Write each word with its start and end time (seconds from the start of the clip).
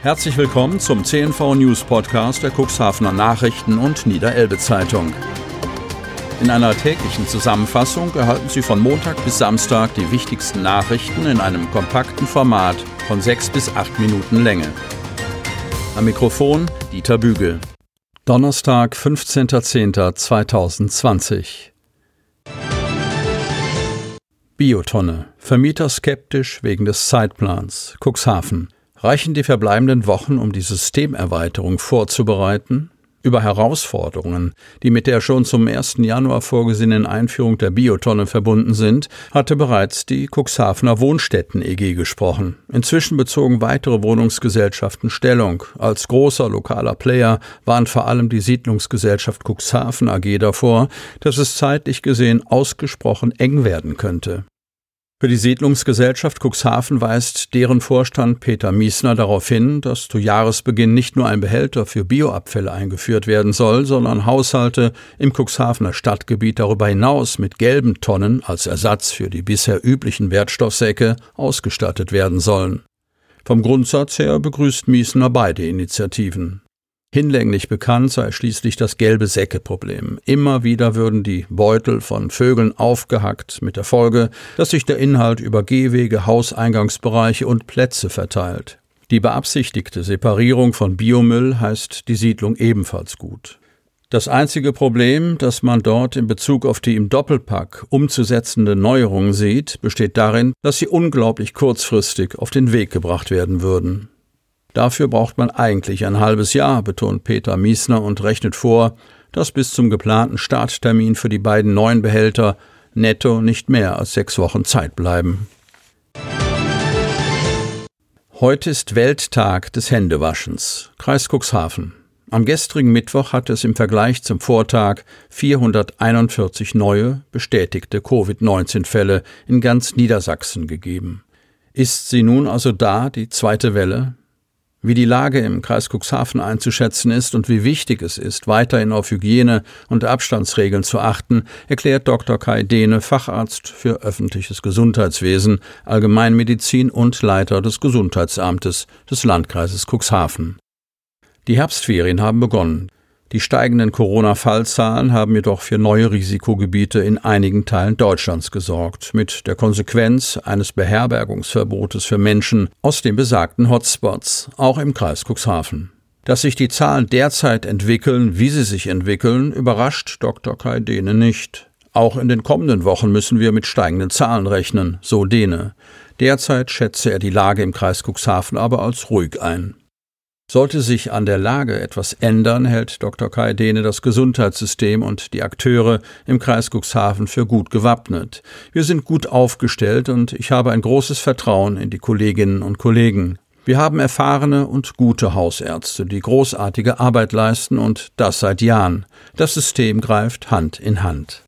Herzlich 0.00 0.36
willkommen 0.36 0.78
zum 0.78 1.04
CNV 1.04 1.56
News 1.56 1.82
Podcast 1.82 2.44
der 2.44 2.52
Cuxhavener 2.52 3.12
Nachrichten 3.12 3.78
und 3.78 4.06
Niederelbe 4.06 4.56
Zeitung. 4.56 5.12
In 6.40 6.50
einer 6.50 6.72
täglichen 6.72 7.26
Zusammenfassung 7.26 8.14
erhalten 8.14 8.48
Sie 8.48 8.62
von 8.62 8.78
Montag 8.78 9.16
bis 9.24 9.38
Samstag 9.38 9.92
die 9.94 10.08
wichtigsten 10.12 10.62
Nachrichten 10.62 11.26
in 11.26 11.40
einem 11.40 11.68
kompakten 11.72 12.28
Format 12.28 12.76
von 13.08 13.20
sechs 13.20 13.50
bis 13.50 13.74
acht 13.74 13.98
Minuten 13.98 14.44
Länge. 14.44 14.72
Am 15.96 16.04
Mikrofon 16.04 16.70
Dieter 16.92 17.18
Bügel. 17.18 17.58
Donnerstag, 18.24 18.94
15.10.2020. 18.94 21.72
Biotonne. 24.56 25.26
Vermieter 25.38 25.88
skeptisch 25.88 26.62
wegen 26.62 26.84
des 26.84 27.08
Zeitplans. 27.08 27.96
Cuxhaven. 27.98 28.68
Reichen 29.00 29.32
die 29.32 29.44
verbleibenden 29.44 30.06
Wochen, 30.08 30.38
um 30.38 30.50
die 30.50 30.60
Systemerweiterung 30.60 31.78
vorzubereiten? 31.78 32.90
Über 33.22 33.42
Herausforderungen, 33.42 34.54
die 34.82 34.90
mit 34.90 35.06
der 35.06 35.20
schon 35.20 35.44
zum 35.44 35.68
1. 35.68 35.96
Januar 35.98 36.40
vorgesehenen 36.40 37.04
Einführung 37.04 37.58
der 37.58 37.70
Biotonne 37.70 38.26
verbunden 38.26 38.74
sind, 38.74 39.08
hatte 39.32 39.54
bereits 39.54 40.06
die 40.06 40.28
Cuxhavener 40.28 40.98
Wohnstätten 40.98 41.62
EG 41.62 41.94
gesprochen. 41.94 42.56
Inzwischen 42.72 43.16
bezogen 43.16 43.60
weitere 43.60 44.02
Wohnungsgesellschaften 44.02 45.10
Stellung. 45.10 45.64
Als 45.78 46.08
großer 46.08 46.48
lokaler 46.48 46.94
Player 46.94 47.38
warnt 47.64 47.88
vor 47.88 48.06
allem 48.06 48.28
die 48.28 48.40
Siedlungsgesellschaft 48.40 49.42
Cuxhaven 49.44 50.08
AG 50.08 50.38
davor, 50.38 50.88
dass 51.20 51.38
es 51.38 51.56
zeitlich 51.56 52.02
gesehen 52.02 52.44
ausgesprochen 52.46 53.32
eng 53.38 53.62
werden 53.62 53.96
könnte. 53.96 54.44
Für 55.20 55.26
die 55.26 55.36
Siedlungsgesellschaft 55.36 56.38
Cuxhaven 56.40 57.00
weist 57.00 57.52
deren 57.52 57.80
Vorstand 57.80 58.38
Peter 58.38 58.70
Miesner 58.70 59.16
darauf 59.16 59.48
hin, 59.48 59.80
dass 59.80 60.06
zu 60.06 60.18
Jahresbeginn 60.18 60.94
nicht 60.94 61.16
nur 61.16 61.26
ein 61.26 61.40
Behälter 61.40 61.86
für 61.86 62.04
Bioabfälle 62.04 62.70
eingeführt 62.70 63.26
werden 63.26 63.52
soll, 63.52 63.84
sondern 63.84 64.26
Haushalte 64.26 64.92
im 65.18 65.32
Cuxhavener 65.32 65.92
Stadtgebiet 65.92 66.60
darüber 66.60 66.86
hinaus 66.86 67.40
mit 67.40 67.58
gelben 67.58 68.00
Tonnen 68.00 68.44
als 68.44 68.68
Ersatz 68.68 69.10
für 69.10 69.28
die 69.28 69.42
bisher 69.42 69.84
üblichen 69.84 70.30
Wertstoffsäcke 70.30 71.16
ausgestattet 71.34 72.12
werden 72.12 72.38
sollen. 72.38 72.84
Vom 73.44 73.62
Grundsatz 73.62 74.20
her 74.20 74.38
begrüßt 74.38 74.86
Miesner 74.86 75.30
beide 75.30 75.66
Initiativen. 75.66 76.62
Hinlänglich 77.10 77.68
bekannt 77.68 78.12
sei 78.12 78.32
schließlich 78.32 78.76
das 78.76 78.98
gelbe 78.98 79.26
Säcke-Problem. 79.26 80.18
Immer 80.26 80.62
wieder 80.62 80.94
würden 80.94 81.22
die 81.22 81.46
Beutel 81.48 82.02
von 82.02 82.30
Vögeln 82.30 82.76
aufgehackt, 82.76 83.62
mit 83.62 83.76
der 83.76 83.84
Folge, 83.84 84.28
dass 84.58 84.70
sich 84.70 84.84
der 84.84 84.98
Inhalt 84.98 85.40
über 85.40 85.62
Gehwege, 85.62 86.26
Hauseingangsbereiche 86.26 87.46
und 87.46 87.66
Plätze 87.66 88.10
verteilt. 88.10 88.78
Die 89.10 89.20
beabsichtigte 89.20 90.04
Separierung 90.04 90.74
von 90.74 90.98
Biomüll 90.98 91.58
heißt 91.58 92.08
die 92.08 92.14
Siedlung 92.14 92.56
ebenfalls 92.56 93.16
gut. 93.16 93.58
Das 94.10 94.28
einzige 94.28 94.74
Problem, 94.74 95.38
das 95.38 95.62
man 95.62 95.80
dort 95.80 96.16
in 96.16 96.26
Bezug 96.26 96.66
auf 96.66 96.80
die 96.80 96.94
im 96.94 97.08
Doppelpack 97.08 97.86
umzusetzende 97.88 98.76
Neuerungen 98.76 99.32
sieht, 99.32 99.80
besteht 99.80 100.18
darin, 100.18 100.52
dass 100.62 100.78
sie 100.78 100.88
unglaublich 100.88 101.54
kurzfristig 101.54 102.38
auf 102.38 102.50
den 102.50 102.72
Weg 102.72 102.90
gebracht 102.90 103.30
werden 103.30 103.62
würden. 103.62 104.10
Dafür 104.74 105.08
braucht 105.08 105.38
man 105.38 105.50
eigentlich 105.50 106.04
ein 106.04 106.20
halbes 106.20 106.52
Jahr, 106.52 106.82
betont 106.82 107.24
Peter 107.24 107.56
Miesner 107.56 108.02
und 108.02 108.22
rechnet 108.22 108.54
vor, 108.54 108.96
dass 109.32 109.50
bis 109.50 109.70
zum 109.70 109.90
geplanten 109.90 110.38
Starttermin 110.38 111.14
für 111.14 111.28
die 111.28 111.38
beiden 111.38 111.74
neuen 111.74 112.02
Behälter 112.02 112.56
netto 112.94 113.40
nicht 113.40 113.68
mehr 113.68 113.98
als 113.98 114.12
sechs 114.12 114.38
Wochen 114.38 114.64
Zeit 114.64 114.96
bleiben. 114.96 115.48
Heute 118.40 118.70
ist 118.70 118.94
Welttag 118.94 119.72
des 119.72 119.90
Händewaschens. 119.90 120.90
Kreis 120.98 121.28
Cuxhaven. 121.28 121.94
Am 122.30 122.44
gestrigen 122.44 122.92
Mittwoch 122.92 123.32
hatte 123.32 123.54
es 123.54 123.64
im 123.64 123.74
Vergleich 123.74 124.22
zum 124.22 124.38
Vortag 124.38 125.02
441 125.30 126.74
neue 126.74 127.22
bestätigte 127.32 128.00
Covid-19-Fälle 128.00 129.22
in 129.46 129.60
ganz 129.60 129.96
Niedersachsen 129.96 130.66
gegeben. 130.66 131.24
Ist 131.72 132.10
sie 132.10 132.22
nun 132.22 132.46
also 132.46 132.70
da, 132.70 133.08
die 133.08 133.28
zweite 133.28 133.74
Welle? 133.74 134.14
Wie 134.80 134.94
die 134.94 135.04
Lage 135.04 135.40
im 135.40 135.60
Kreis 135.60 135.88
Cuxhaven 135.88 136.40
einzuschätzen 136.40 137.10
ist 137.10 137.34
und 137.34 137.48
wie 137.48 137.64
wichtig 137.64 138.00
es 138.00 138.16
ist, 138.16 138.46
weiterhin 138.46 138.92
auf 138.92 139.10
Hygiene 139.10 139.64
und 139.88 140.04
Abstandsregeln 140.04 140.84
zu 140.84 141.00
achten, 141.00 141.44
erklärt 141.66 142.06
Dr. 142.06 142.38
Kai 142.38 142.62
Dehne, 142.62 143.00
Facharzt 143.00 143.68
für 143.68 144.02
öffentliches 144.02 144.62
Gesundheitswesen, 144.62 145.58
Allgemeinmedizin 145.84 146.90
und 146.90 147.20
Leiter 147.22 147.60
des 147.60 147.80
Gesundheitsamtes 147.80 148.86
des 149.10 149.24
Landkreises 149.24 149.84
Cuxhaven. 149.86 150.58
Die 151.48 151.56
Herbstferien 151.56 152.20
haben 152.20 152.38
begonnen. 152.38 152.88
Die 153.32 153.40
steigenden 153.40 153.92
Corona-Fallzahlen 153.92 155.12
haben 155.12 155.34
jedoch 155.34 155.60
für 155.60 155.76
neue 155.76 156.10
Risikogebiete 156.10 157.00
in 157.00 157.18
einigen 157.18 157.66
Teilen 157.66 157.98
Deutschlands 157.98 158.50
gesorgt, 158.50 159.12
mit 159.12 159.46
der 159.46 159.54
Konsequenz 159.54 160.38
eines 160.38 160.72
Beherbergungsverbotes 160.72 162.06
für 162.06 162.16
Menschen 162.16 162.70
aus 162.80 163.02
den 163.02 163.16
besagten 163.16 163.68
Hotspots, 163.68 164.48
auch 164.56 164.78
im 164.78 164.94
Kreis 164.94 165.24
Cuxhaven. 165.26 165.90
Dass 166.24 166.40
sich 166.40 166.54
die 166.54 166.68
Zahlen 166.68 167.06
derzeit 167.06 167.66
entwickeln, 167.66 168.38
wie 168.38 168.48
sie 168.48 168.64
sich 168.64 168.86
entwickeln, 168.86 169.52
überrascht 169.52 170.16
Dr. 170.20 170.56
Kai 170.56 170.80
Dehne 170.80 171.12
nicht. 171.12 171.68
Auch 171.92 172.16
in 172.16 172.28
den 172.28 172.42
kommenden 172.42 172.84
Wochen 172.84 173.12
müssen 173.12 173.40
wir 173.40 173.52
mit 173.52 173.66
steigenden 173.66 174.08
Zahlen 174.08 174.46
rechnen, 174.46 174.98
so 175.02 175.26
Dehne. 175.26 175.74
Derzeit 176.18 176.70
schätze 176.70 177.12
er 177.12 177.18
die 177.18 177.30
Lage 177.30 177.62
im 177.62 177.72
Kreis 177.72 178.02
Cuxhaven 178.02 178.56
aber 178.56 178.82
als 178.82 179.10
ruhig 179.10 179.42
ein. 179.42 179.74
Sollte 180.50 180.80
sich 180.80 181.12
an 181.12 181.26
der 181.26 181.36
Lage 181.36 181.78
etwas 181.78 182.14
ändern, 182.14 182.64
hält 182.64 183.02
Dr. 183.02 183.30
Kai 183.30 183.52
Dehne 183.52 183.82
das 183.82 184.00
Gesundheitssystem 184.00 185.02
und 185.02 185.34
die 185.34 185.42
Akteure 185.42 186.00
im 186.24 186.38
Kreis 186.38 186.70
Cuxhaven 186.70 187.26
für 187.26 187.44
gut 187.44 187.68
gewappnet. 187.70 188.42
Wir 188.72 188.84
sind 188.84 189.04
gut 189.04 189.26
aufgestellt 189.26 190.08
und 190.08 190.32
ich 190.32 190.50
habe 190.50 190.72
ein 190.72 190.80
großes 190.80 191.18
Vertrauen 191.18 191.76
in 191.76 191.90
die 191.90 191.98
Kolleginnen 191.98 192.62
und 192.62 192.78
Kollegen. 192.78 193.38
Wir 193.66 193.76
haben 193.76 193.98
erfahrene 193.98 194.66
und 194.66 194.96
gute 194.96 195.34
Hausärzte, 195.34 196.06
die 196.06 196.20
großartige 196.20 196.98
Arbeit 196.98 197.34
leisten 197.34 197.76
und 197.76 198.08
das 198.16 198.40
seit 198.40 198.62
Jahren. 198.62 199.04
Das 199.36 199.52
System 199.52 200.00
greift 200.00 200.50
Hand 200.50 200.80
in 200.80 201.02
Hand. 201.02 201.42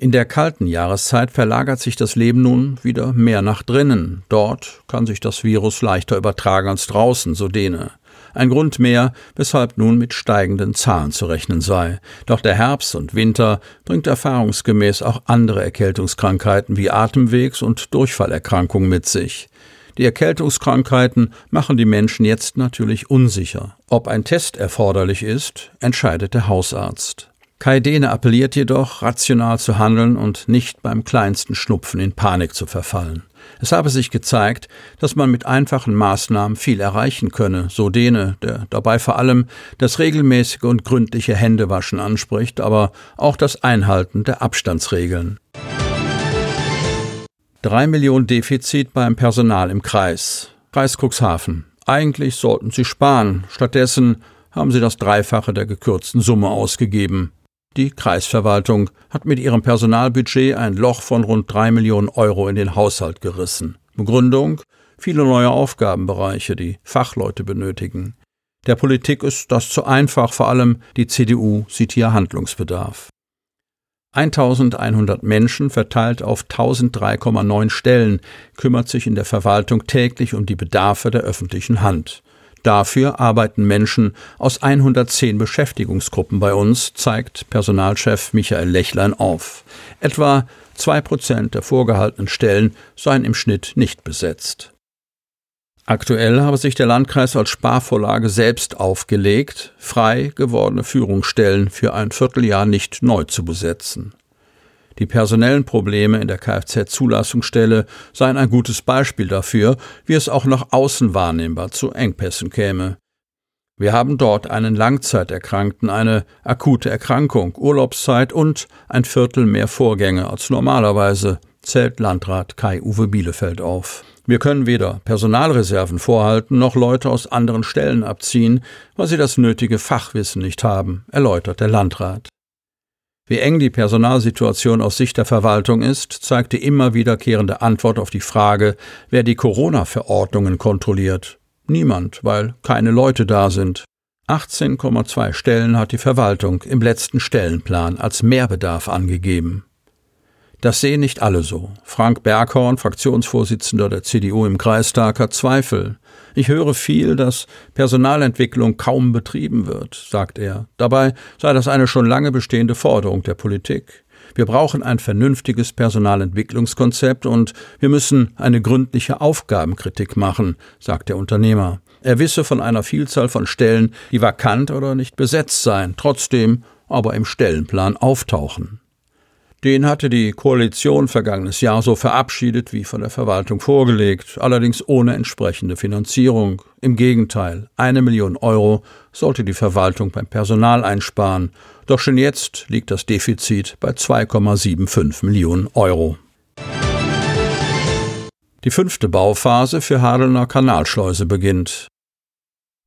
In 0.00 0.12
der 0.12 0.24
kalten 0.24 0.66
Jahreszeit 0.66 1.30
verlagert 1.30 1.78
sich 1.78 1.94
das 1.94 2.16
Leben 2.16 2.40
nun 2.40 2.78
wieder 2.82 3.12
mehr 3.12 3.42
nach 3.42 3.62
drinnen. 3.62 4.22
Dort 4.30 4.80
kann 4.88 5.04
sich 5.04 5.20
das 5.20 5.44
Virus 5.44 5.82
leichter 5.82 6.16
übertragen 6.16 6.70
als 6.70 6.86
draußen, 6.86 7.34
so 7.34 7.48
Dene. 7.48 7.90
Ein 8.32 8.48
Grund 8.48 8.78
mehr, 8.78 9.12
weshalb 9.36 9.76
nun 9.76 9.98
mit 9.98 10.14
steigenden 10.14 10.72
Zahlen 10.72 11.12
zu 11.12 11.26
rechnen 11.26 11.60
sei. 11.60 12.00
Doch 12.24 12.40
der 12.40 12.54
Herbst 12.54 12.94
und 12.94 13.14
Winter 13.14 13.60
bringt 13.84 14.06
erfahrungsgemäß 14.06 15.02
auch 15.02 15.20
andere 15.26 15.62
Erkältungskrankheiten 15.62 16.78
wie 16.78 16.90
Atemwegs- 16.90 17.60
und 17.60 17.92
Durchfallerkrankungen 17.92 18.88
mit 18.88 19.04
sich. 19.04 19.50
Die 19.98 20.06
Erkältungskrankheiten 20.06 21.34
machen 21.50 21.76
die 21.76 21.84
Menschen 21.84 22.24
jetzt 22.24 22.56
natürlich 22.56 23.10
unsicher. 23.10 23.76
Ob 23.90 24.08
ein 24.08 24.24
Test 24.24 24.56
erforderlich 24.56 25.22
ist, 25.22 25.72
entscheidet 25.80 26.32
der 26.32 26.48
Hausarzt. 26.48 27.29
Kai 27.60 27.78
Dehne 27.78 28.10
appelliert 28.10 28.56
jedoch, 28.56 29.02
rational 29.02 29.58
zu 29.58 29.76
handeln 29.76 30.16
und 30.16 30.48
nicht 30.48 30.80
beim 30.80 31.04
kleinsten 31.04 31.54
Schnupfen 31.54 32.00
in 32.00 32.12
Panik 32.12 32.54
zu 32.54 32.64
verfallen. 32.64 33.24
Es 33.60 33.70
habe 33.70 33.90
sich 33.90 34.10
gezeigt, 34.10 34.66
dass 34.98 35.14
man 35.14 35.30
mit 35.30 35.44
einfachen 35.44 35.94
Maßnahmen 35.94 36.56
viel 36.56 36.80
erreichen 36.80 37.32
könne, 37.32 37.68
so 37.68 37.90
Dehne, 37.90 38.38
der 38.40 38.66
dabei 38.70 38.98
vor 38.98 39.18
allem 39.18 39.44
das 39.76 39.98
regelmäßige 39.98 40.62
und 40.62 40.86
gründliche 40.86 41.36
Händewaschen 41.36 42.00
anspricht, 42.00 42.62
aber 42.62 42.92
auch 43.18 43.36
das 43.36 43.62
Einhalten 43.62 44.24
der 44.24 44.40
Abstandsregeln. 44.40 45.38
Drei 47.60 47.86
Millionen 47.86 48.26
Defizit 48.26 48.94
beim 48.94 49.16
Personal 49.16 49.70
im 49.70 49.82
Kreis. 49.82 50.48
Kreis 50.72 50.96
Cuxhaven. 50.96 51.66
Eigentlich 51.84 52.36
sollten 52.36 52.70
sie 52.70 52.86
sparen. 52.86 53.44
Stattdessen 53.50 54.22
haben 54.50 54.70
sie 54.70 54.80
das 54.80 54.96
Dreifache 54.96 55.52
der 55.52 55.66
gekürzten 55.66 56.22
Summe 56.22 56.48
ausgegeben. 56.48 57.32
Die 57.76 57.90
Kreisverwaltung 57.90 58.90
hat 59.10 59.26
mit 59.26 59.38
ihrem 59.38 59.62
Personalbudget 59.62 60.56
ein 60.56 60.74
Loch 60.74 61.02
von 61.02 61.22
rund 61.22 61.52
drei 61.52 61.70
Millionen 61.70 62.08
Euro 62.08 62.48
in 62.48 62.56
den 62.56 62.74
Haushalt 62.74 63.20
gerissen. 63.20 63.78
Begründung 63.94 64.60
viele 64.98 65.24
neue 65.24 65.50
Aufgabenbereiche, 65.50 66.56
die 66.56 66.78
Fachleute 66.82 67.44
benötigen. 67.44 68.16
Der 68.66 68.74
Politik 68.74 69.22
ist 69.22 69.52
das 69.52 69.68
zu 69.70 69.84
einfach, 69.84 70.32
vor 70.32 70.48
allem 70.48 70.82
die 70.96 71.06
CDU 71.06 71.64
sieht 71.68 71.92
hier 71.92 72.12
Handlungsbedarf. 72.12 73.08
1100 74.12 75.22
Menschen 75.22 75.70
verteilt 75.70 76.22
auf 76.22 76.42
1003,9 76.42 77.70
Stellen 77.70 78.20
kümmert 78.56 78.88
sich 78.88 79.06
in 79.06 79.14
der 79.14 79.24
Verwaltung 79.24 79.86
täglich 79.86 80.34
um 80.34 80.44
die 80.44 80.56
Bedarfe 80.56 81.12
der 81.12 81.20
öffentlichen 81.20 81.80
Hand. 81.80 82.24
Dafür 82.62 83.20
arbeiten 83.20 83.64
Menschen 83.64 84.14
aus 84.38 84.62
110 84.62 85.38
Beschäftigungsgruppen 85.38 86.40
bei 86.40 86.52
uns, 86.52 86.92
zeigt 86.94 87.48
Personalchef 87.48 88.32
Michael 88.32 88.68
Lechlein 88.68 89.14
auf. 89.14 89.64
Etwa 90.00 90.46
zwei 90.74 91.00
Prozent 91.00 91.54
der 91.54 91.62
vorgehaltenen 91.62 92.28
Stellen 92.28 92.76
seien 92.96 93.24
im 93.24 93.34
Schnitt 93.34 93.72
nicht 93.76 94.04
besetzt. 94.04 94.72
Aktuell 95.86 96.40
habe 96.42 96.56
sich 96.56 96.74
der 96.74 96.86
Landkreis 96.86 97.34
als 97.34 97.48
Sparvorlage 97.50 98.28
selbst 98.28 98.78
aufgelegt, 98.78 99.74
frei 99.78 100.30
gewordene 100.34 100.84
Führungsstellen 100.84 101.68
für 101.70 101.94
ein 101.94 102.12
Vierteljahr 102.12 102.66
nicht 102.66 103.02
neu 103.02 103.24
zu 103.24 103.44
besetzen. 103.44 104.14
Die 105.00 105.06
personellen 105.06 105.64
Probleme 105.64 106.20
in 106.20 106.28
der 106.28 106.38
Kfz-Zulassungsstelle 106.38 107.86
seien 108.12 108.36
ein 108.36 108.50
gutes 108.50 108.82
Beispiel 108.82 109.28
dafür, 109.28 109.76
wie 110.04 110.12
es 110.12 110.28
auch 110.28 110.44
nach 110.44 110.68
außen 110.72 111.14
wahrnehmbar 111.14 111.70
zu 111.70 111.90
Engpässen 111.90 112.50
käme. 112.50 112.98
Wir 113.78 113.94
haben 113.94 114.18
dort 114.18 114.50
einen 114.50 114.76
Langzeiterkrankten, 114.76 115.88
eine 115.88 116.26
akute 116.44 116.90
Erkrankung, 116.90 117.56
Urlaubszeit 117.56 118.30
und 118.30 118.68
ein 118.90 119.04
Viertel 119.06 119.46
mehr 119.46 119.68
Vorgänge 119.68 120.28
als 120.28 120.50
normalerweise, 120.50 121.40
zählt 121.62 121.98
Landrat 121.98 122.58
Kai-Uwe 122.58 123.08
Bielefeld 123.08 123.62
auf. 123.62 124.04
Wir 124.26 124.38
können 124.38 124.66
weder 124.66 125.00
Personalreserven 125.06 125.98
vorhalten 125.98 126.58
noch 126.58 126.76
Leute 126.76 127.08
aus 127.08 127.26
anderen 127.26 127.62
Stellen 127.62 128.04
abziehen, 128.04 128.62
weil 128.96 129.06
sie 129.06 129.16
das 129.16 129.38
nötige 129.38 129.78
Fachwissen 129.78 130.42
nicht 130.42 130.62
haben, 130.62 131.06
erläutert 131.10 131.60
der 131.60 131.68
Landrat. 131.68 132.28
Wie 133.30 133.38
eng 133.38 133.60
die 133.60 133.70
Personalsituation 133.70 134.82
aus 134.82 134.96
Sicht 134.96 135.16
der 135.16 135.24
Verwaltung 135.24 135.82
ist, 135.82 136.12
zeigt 136.12 136.52
die 136.52 136.64
immer 136.64 136.94
wiederkehrende 136.94 137.62
Antwort 137.62 138.00
auf 138.00 138.10
die 138.10 138.18
Frage, 138.18 138.76
wer 139.08 139.22
die 139.22 139.36
Corona-Verordnungen 139.36 140.58
kontrolliert. 140.58 141.38
Niemand, 141.68 142.24
weil 142.24 142.56
keine 142.64 142.90
Leute 142.90 143.26
da 143.26 143.50
sind. 143.50 143.84
18,2 144.26 145.32
Stellen 145.32 145.78
hat 145.78 145.92
die 145.92 145.98
Verwaltung 145.98 146.62
im 146.62 146.82
letzten 146.82 147.20
Stellenplan 147.20 147.98
als 147.98 148.24
Mehrbedarf 148.24 148.88
angegeben. 148.88 149.62
Das 150.60 150.80
sehen 150.80 151.00
nicht 151.00 151.22
alle 151.22 151.42
so. 151.42 151.70
Frank 151.84 152.22
Berghorn, 152.22 152.76
Fraktionsvorsitzender 152.76 153.88
der 153.88 154.02
CDU 154.02 154.44
im 154.44 154.58
Kreistag, 154.58 155.18
hat 155.18 155.32
Zweifel. 155.32 155.96
Ich 156.34 156.48
höre 156.48 156.74
viel, 156.74 157.16
dass 157.16 157.46
Personalentwicklung 157.72 158.76
kaum 158.76 159.12
betrieben 159.12 159.66
wird, 159.66 159.94
sagt 159.94 160.38
er. 160.38 160.66
Dabei 160.76 161.14
sei 161.38 161.54
das 161.54 161.66
eine 161.66 161.86
schon 161.86 162.04
lange 162.06 162.30
bestehende 162.30 162.74
Forderung 162.74 163.22
der 163.22 163.34
Politik. 163.34 164.04
Wir 164.34 164.44
brauchen 164.44 164.82
ein 164.82 164.98
vernünftiges 164.98 165.72
Personalentwicklungskonzept 165.72 167.26
und 167.26 167.52
wir 167.78 167.88
müssen 167.88 168.32
eine 168.36 168.60
gründliche 168.60 169.20
Aufgabenkritik 169.20 170.16
machen, 170.16 170.56
sagt 170.78 171.08
der 171.08 171.16
Unternehmer. 171.16 171.80
Er 172.02 172.18
wisse 172.18 172.44
von 172.44 172.60
einer 172.60 172.82
Vielzahl 172.82 173.28
von 173.28 173.46
Stellen, 173.46 173.94
die 174.12 174.20
vakant 174.20 174.70
oder 174.70 174.94
nicht 174.94 175.16
besetzt 175.16 175.62
seien, 175.62 175.94
trotzdem 175.96 176.64
aber 176.88 177.14
im 177.14 177.24
Stellenplan 177.24 177.96
auftauchen. 177.96 178.80
Den 179.62 179.84
hatte 179.84 180.08
die 180.08 180.32
Koalition 180.32 181.06
vergangenes 181.06 181.60
Jahr 181.60 181.82
so 181.82 181.94
verabschiedet 181.94 182.72
wie 182.72 182.84
von 182.84 183.02
der 183.02 183.10
Verwaltung 183.10 183.60
vorgelegt, 183.60 184.38
allerdings 184.40 184.82
ohne 184.88 185.14
entsprechende 185.14 185.76
Finanzierung. 185.76 186.62
Im 186.80 186.96
Gegenteil, 186.96 187.68
eine 187.76 188.00
Million 188.00 188.38
Euro 188.38 188.82
sollte 189.12 189.44
die 189.44 189.52
Verwaltung 189.52 190.12
beim 190.12 190.26
Personal 190.26 190.82
einsparen, 190.82 191.52
doch 191.84 191.98
schon 191.98 192.16
jetzt 192.16 192.66
liegt 192.68 192.90
das 192.90 193.04
Defizit 193.04 193.76
bei 193.80 193.90
2,75 193.90 195.26
Millionen 195.26 195.68
Euro. 195.74 196.16
Die 198.64 198.70
fünfte 198.70 199.10
Bauphase 199.10 199.82
für 199.82 200.00
Hadelner 200.00 200.46
Kanalschleuse 200.46 201.26
beginnt. 201.26 201.88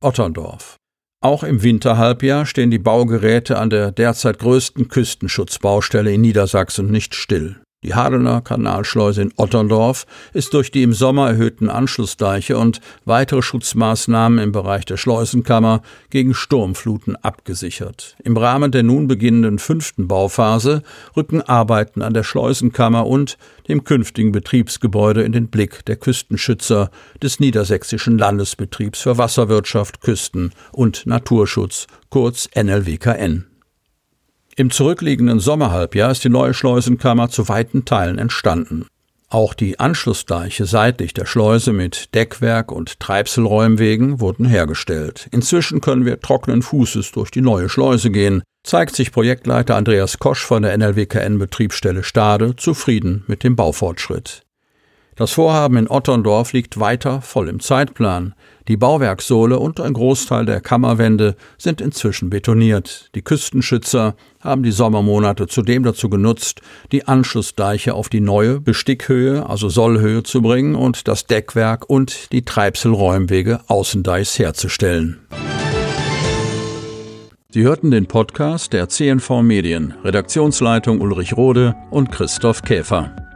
Otterndorf. 0.02 0.76
Auch 1.24 1.42
im 1.42 1.62
Winterhalbjahr 1.62 2.44
stehen 2.44 2.70
die 2.70 2.78
Baugeräte 2.78 3.56
an 3.56 3.70
der 3.70 3.92
derzeit 3.92 4.38
größten 4.38 4.88
Küstenschutzbaustelle 4.88 6.12
in 6.12 6.20
Niedersachsen 6.20 6.90
nicht 6.90 7.14
still. 7.14 7.56
Die 7.84 7.94
Hadelner 7.94 8.40
Kanalschleuse 8.40 9.20
in 9.20 9.32
Otterndorf 9.36 10.06
ist 10.32 10.54
durch 10.54 10.70
die 10.70 10.82
im 10.82 10.94
Sommer 10.94 11.28
erhöhten 11.28 11.68
Anschlussdeiche 11.68 12.56
und 12.56 12.80
weitere 13.04 13.42
Schutzmaßnahmen 13.42 14.38
im 14.38 14.52
Bereich 14.52 14.86
der 14.86 14.96
Schleusenkammer 14.96 15.82
gegen 16.08 16.32
Sturmfluten 16.32 17.14
abgesichert. 17.16 18.16
Im 18.24 18.38
Rahmen 18.38 18.70
der 18.70 18.84
nun 18.84 19.06
beginnenden 19.06 19.58
fünften 19.58 20.08
Bauphase 20.08 20.82
rücken 21.14 21.42
Arbeiten 21.42 22.00
an 22.00 22.14
der 22.14 22.22
Schleusenkammer 22.22 23.06
und 23.06 23.36
dem 23.68 23.84
künftigen 23.84 24.32
Betriebsgebäude 24.32 25.22
in 25.22 25.32
den 25.32 25.48
Blick 25.48 25.84
der 25.84 25.96
Küstenschützer 25.96 26.90
des 27.22 27.38
Niedersächsischen 27.38 28.16
Landesbetriebs 28.16 29.02
für 29.02 29.18
Wasserwirtschaft, 29.18 30.00
Küsten 30.00 30.52
und 30.72 31.04
Naturschutz, 31.04 31.86
kurz 32.08 32.48
NLWKN. 32.56 33.44
Im 34.56 34.70
zurückliegenden 34.70 35.40
Sommerhalbjahr 35.40 36.12
ist 36.12 36.22
die 36.22 36.28
neue 36.28 36.54
Schleusenkammer 36.54 37.28
zu 37.28 37.48
weiten 37.48 37.84
Teilen 37.84 38.18
entstanden. 38.18 38.86
Auch 39.28 39.52
die 39.52 39.80
Anschlussdeiche 39.80 40.64
seitlich 40.64 41.12
der 41.12 41.26
Schleuse 41.26 41.72
mit 41.72 42.14
Deckwerk 42.14 42.70
und 42.70 43.00
Treibselräumwegen 43.00 44.20
wurden 44.20 44.44
hergestellt. 44.44 45.26
Inzwischen 45.32 45.80
können 45.80 46.04
wir 46.04 46.20
trockenen 46.20 46.62
Fußes 46.62 47.10
durch 47.10 47.32
die 47.32 47.40
neue 47.40 47.68
Schleuse 47.68 48.12
gehen, 48.12 48.44
zeigt 48.62 48.94
sich 48.94 49.10
Projektleiter 49.10 49.74
Andreas 49.74 50.20
Kosch 50.20 50.44
von 50.44 50.62
der 50.62 50.78
NLWKN 50.78 51.40
Betriebsstelle 51.40 52.04
Stade 52.04 52.54
zufrieden 52.54 53.24
mit 53.26 53.42
dem 53.42 53.56
Baufortschritt. 53.56 54.42
Das 55.16 55.30
Vorhaben 55.30 55.76
in 55.76 55.88
Otterndorf 55.88 56.52
liegt 56.52 56.80
weiter 56.80 57.20
voll 57.22 57.48
im 57.48 57.60
Zeitplan. 57.60 58.34
Die 58.66 58.76
Bauwerkssohle 58.76 59.58
und 59.58 59.78
ein 59.78 59.92
Großteil 59.92 60.44
der 60.44 60.60
Kammerwände 60.60 61.36
sind 61.56 61.80
inzwischen 61.80 62.30
betoniert. 62.30 63.10
Die 63.14 63.22
Küstenschützer 63.22 64.16
haben 64.40 64.62
die 64.64 64.72
Sommermonate 64.72 65.46
zudem 65.46 65.84
dazu 65.84 66.08
genutzt, 66.08 66.62
die 66.90 67.06
Anschlussdeiche 67.06 67.94
auf 67.94 68.08
die 68.08 68.20
neue 68.20 68.60
Bestickhöhe, 68.60 69.48
also 69.48 69.68
Sollhöhe 69.68 70.24
zu 70.24 70.42
bringen 70.42 70.74
und 70.74 71.06
das 71.06 71.26
Deckwerk 71.26 71.88
und 71.88 72.32
die 72.32 72.44
Treibselräumwege 72.44 73.60
Außendeichs 73.68 74.38
herzustellen. 74.38 75.20
Sie 77.50 77.62
hörten 77.62 77.92
den 77.92 78.06
Podcast 78.06 78.72
der 78.72 78.88
CNV 78.88 79.42
Medien, 79.42 79.94
Redaktionsleitung 80.02 81.00
Ulrich 81.00 81.36
Rode 81.36 81.76
und 81.92 82.10
Christoph 82.10 82.62
Käfer. 82.62 83.23